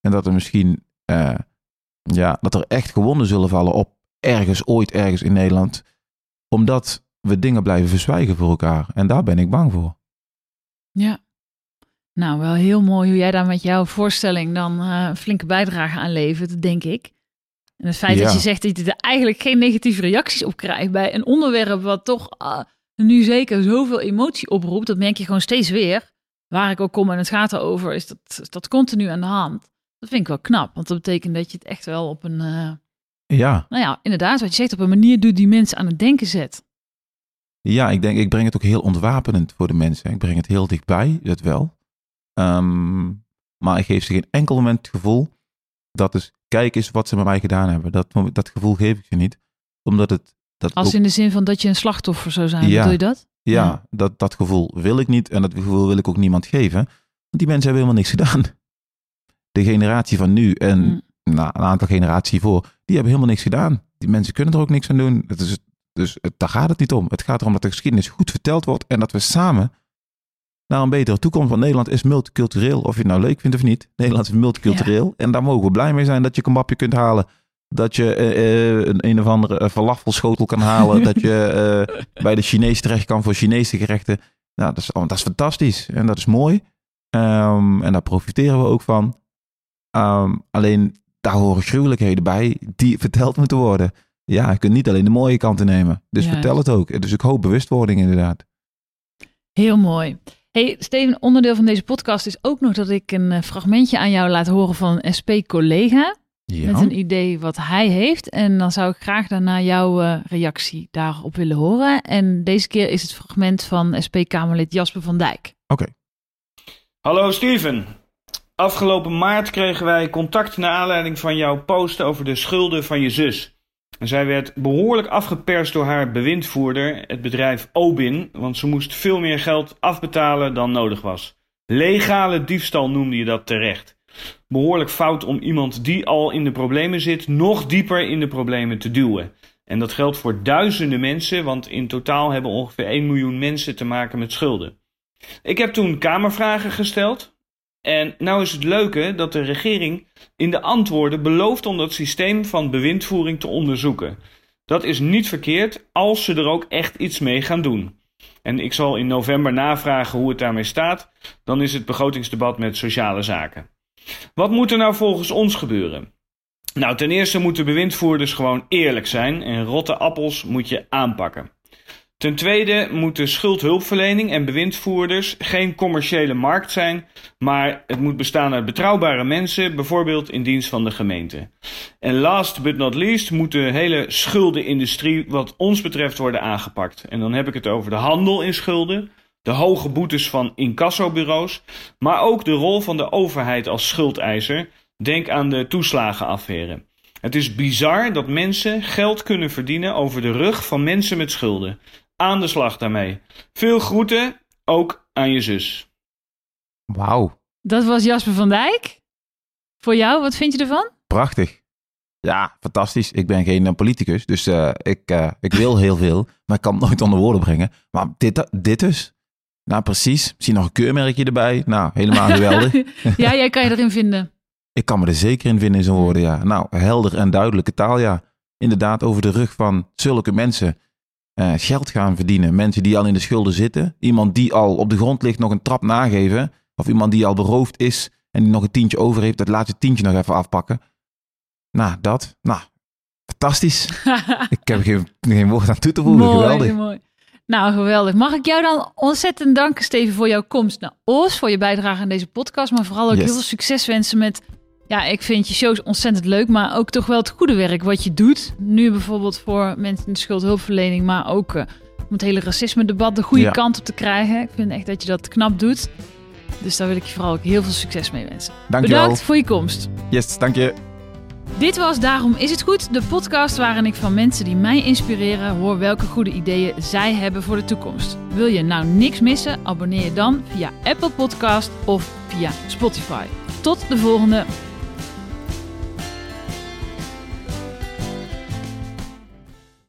[0.00, 1.38] En dat er misschien, uh,
[2.02, 5.84] ja, dat er echt gewonden zullen vallen op ergens, ooit ergens in Nederland.
[6.48, 8.86] Omdat we dingen blijven verzwijgen voor elkaar.
[8.94, 9.96] En daar ben ik bang voor.
[10.90, 11.18] Ja.
[12.14, 15.98] Nou, wel heel mooi hoe jij daar met jouw voorstelling dan uh, een flinke bijdrage
[15.98, 17.12] aan levert, denk ik.
[17.76, 18.24] En het feit ja.
[18.24, 21.82] dat je zegt dat je er eigenlijk geen negatieve reacties op krijgt bij een onderwerp
[21.82, 22.60] wat toch uh,
[22.96, 26.12] nu zeker zoveel emotie oproept, dat merk je gewoon steeds weer.
[26.48, 29.26] Waar ik ook kom en het gaat erover, is dat, is dat continu aan de
[29.26, 29.60] hand.
[29.98, 32.40] Dat vind ik wel knap, want dat betekent dat je het echt wel op een,
[32.40, 32.70] uh,
[33.26, 33.66] ja.
[33.68, 36.26] nou ja, inderdaad, wat je zegt, op een manier doet die mensen aan het denken
[36.26, 36.64] zet.
[37.60, 40.10] Ja, ik denk, ik breng het ook heel ontwapenend voor de mensen.
[40.10, 41.74] Ik breng het heel dichtbij, dat wel.
[42.34, 43.24] Um,
[43.64, 45.28] maar ik geef ze geen enkel moment het gevoel
[45.94, 47.92] dat is, kijk eens wat ze met mij gedaan hebben.
[47.92, 49.38] Dat, dat gevoel geef ik ze niet.
[49.82, 50.34] Omdat het...
[50.56, 52.92] Dat Als ook, in de zin van dat je een slachtoffer zou zijn, ja, bedoel
[52.92, 53.26] je dat?
[53.42, 56.46] Ja, ja, Dat, dat gevoel wil ik niet en dat gevoel wil ik ook niemand
[56.46, 56.84] geven.
[56.84, 58.42] Want die mensen hebben helemaal niks gedaan.
[59.50, 61.02] De generatie van nu en mm.
[61.34, 63.82] nou, een aantal generaties voor, die hebben helemaal niks gedaan.
[63.98, 65.24] Die mensen kunnen er ook niks aan doen.
[65.26, 65.58] Het is,
[65.92, 67.06] dus het, daar gaat het niet om.
[67.08, 69.72] Het gaat erom dat de geschiedenis goed verteld wordt en dat we samen
[70.74, 71.48] naar een betere toekomst.
[71.48, 73.88] Want Nederland is multicultureel, of je het nou leuk vindt of niet.
[73.96, 75.06] Nederland is multicultureel.
[75.06, 75.24] Ja.
[75.24, 77.26] En daar mogen we blij mee zijn dat je een mapje kunt halen.
[77.68, 81.02] Dat je uh, een, een of andere falafelschotel kan halen.
[81.02, 84.20] dat je uh, bij de Chinees terecht kan voor Chinese gerechten.
[84.54, 85.88] Nou, dat is, dat is fantastisch.
[85.88, 86.54] En dat is mooi.
[87.16, 89.16] Um, en daar profiteren we ook van.
[89.96, 93.92] Um, alleen daar horen gruwelijkheden bij die verteld moeten worden.
[94.24, 96.02] Ja, je kunt niet alleen de mooie kanten nemen.
[96.10, 97.00] Dus ja, vertel het ook.
[97.00, 98.44] Dus ik hoop bewustwording inderdaad.
[99.52, 100.18] Heel mooi.
[100.58, 104.30] Hey Steven, onderdeel van deze podcast is ook nog dat ik een fragmentje aan jou
[104.30, 106.16] laat horen van een SP-collega.
[106.44, 106.72] Ja.
[106.72, 108.28] Met een idee wat hij heeft.
[108.28, 112.00] En dan zou ik graag daarna jouw uh, reactie daarop willen horen.
[112.02, 115.54] En deze keer is het fragment van SP-Kamerlid Jasper van Dijk.
[115.66, 115.82] Oké.
[115.82, 115.94] Okay.
[117.00, 117.86] Hallo Steven.
[118.54, 123.10] Afgelopen maart kregen wij contact naar aanleiding van jouw post over de schulden van je
[123.10, 123.53] zus.
[124.00, 129.38] Zij werd behoorlijk afgeperst door haar bewindvoerder, het bedrijf Obin, want ze moest veel meer
[129.38, 131.36] geld afbetalen dan nodig was.
[131.66, 133.98] Legale diefstal noemde je dat terecht.
[134.48, 138.78] Behoorlijk fout om iemand die al in de problemen zit, nog dieper in de problemen
[138.78, 139.32] te duwen.
[139.64, 143.84] En dat geldt voor duizenden mensen, want in totaal hebben ongeveer 1 miljoen mensen te
[143.84, 144.78] maken met schulden.
[145.42, 147.33] Ik heb toen kamervragen gesteld,
[147.84, 152.44] en nou is het leuke dat de regering in de antwoorden belooft om dat systeem
[152.44, 154.18] van bewindvoering te onderzoeken.
[154.64, 157.98] Dat is niet verkeerd als ze er ook echt iets mee gaan doen.
[158.42, 161.10] En ik zal in november navragen hoe het daarmee staat.
[161.44, 163.70] Dan is het begrotingsdebat met sociale zaken.
[164.34, 166.12] Wat moet er nou volgens ons gebeuren?
[166.74, 171.50] Nou, ten eerste moeten bewindvoerders gewoon eerlijk zijn en rotte appels moet je aanpakken.
[172.24, 177.06] Ten tweede moeten schuldhulpverlening en bewindvoerders geen commerciële markt zijn,
[177.38, 181.50] maar het moet bestaan uit betrouwbare mensen, bijvoorbeeld in dienst van de gemeente.
[182.00, 187.04] En last but not least moet de hele schuldenindustrie wat ons betreft worden aangepakt.
[187.08, 189.10] En dan heb ik het over de handel in schulden,
[189.42, 191.62] de hoge boetes van incassobureaus,
[191.98, 194.68] maar ook de rol van de overheid als schuldeiser.
[194.96, 196.84] Denk aan de toeslagenaffaire.
[197.24, 201.78] Het is bizar dat mensen geld kunnen verdienen over de rug van mensen met schulden.
[202.16, 203.20] Aan de slag daarmee.
[203.52, 205.88] Veel groeten, ook aan je zus.
[206.84, 209.00] Wauw, Dat was Jasper van Dijk.
[209.78, 210.92] Voor jou, wat vind je ervan?
[211.06, 211.62] prachtig.
[212.20, 213.12] Ja, fantastisch.
[213.12, 216.62] Ik ben geen eh, politicus, dus eh, ik, eh, ik wil heel veel, maar ik
[216.62, 217.70] kan het nooit onder woorden brengen.
[217.90, 219.14] Maar dit, dit dus?
[219.64, 220.34] Nou, precies.
[220.34, 221.62] Misschien nog een keurmerkje erbij.
[221.66, 222.72] Nou, helemaal geweldig.
[223.16, 224.32] ja, jij kan je erin vinden.
[224.72, 226.44] Ik kan me er zeker in vinden in zo'n woorden, ja.
[226.44, 228.22] Nou, helder en duidelijke taal, ja.
[228.58, 230.78] Inderdaad, over de rug van zulke mensen
[231.34, 232.54] eh, geld gaan verdienen.
[232.54, 233.96] Mensen die al in de schulden zitten.
[233.98, 236.52] Iemand die al op de grond ligt nog een trap nageven.
[236.76, 239.38] Of iemand die al beroofd is en die nog een tientje over heeft.
[239.38, 240.80] Dat laatste tientje nog even afpakken.
[241.70, 242.36] Nou, dat.
[242.42, 242.60] Nou,
[243.26, 243.88] fantastisch.
[244.56, 246.26] ik heb geen, geen woord aan toe te voegen.
[246.26, 246.72] mooi, geweldig.
[246.72, 246.98] mooi.
[247.46, 248.14] Nou, geweldig.
[248.14, 252.02] Mag ik jou dan ontzettend danken, Steven, voor jouw komst naar Os, voor je bijdrage
[252.02, 253.24] aan deze podcast, maar vooral ook Yes.
[253.24, 254.40] heel veel succes wensen met,
[254.86, 258.04] ja, ik vind je shows ontzettend leuk, maar ook toch wel het goede werk wat
[258.04, 258.54] je doet.
[258.58, 261.62] Nu bijvoorbeeld voor mensen in de schuldhulpverlening, maar ook eh,
[261.98, 263.50] om het hele racisme-debat de goede Ja.
[263.50, 264.40] kant op te krijgen.
[264.40, 265.88] Ik vind echt dat je dat knap doet.
[266.58, 268.54] Dus daar wil ik je vooral ook heel veel succes mee wensen.
[268.68, 269.88] Bedankt voor je komst.
[270.10, 270.74] Yes, dank je.
[271.58, 275.56] Dit was Daarom is het goed, de podcast waarin ik van mensen die mij inspireren
[275.56, 278.16] hoor welke goede ideeën zij hebben voor de toekomst.
[278.34, 279.58] Wil je nou niks missen?
[279.62, 283.24] Abonneer je dan via Apple Podcast of via Spotify.
[283.60, 284.44] Tot de volgende.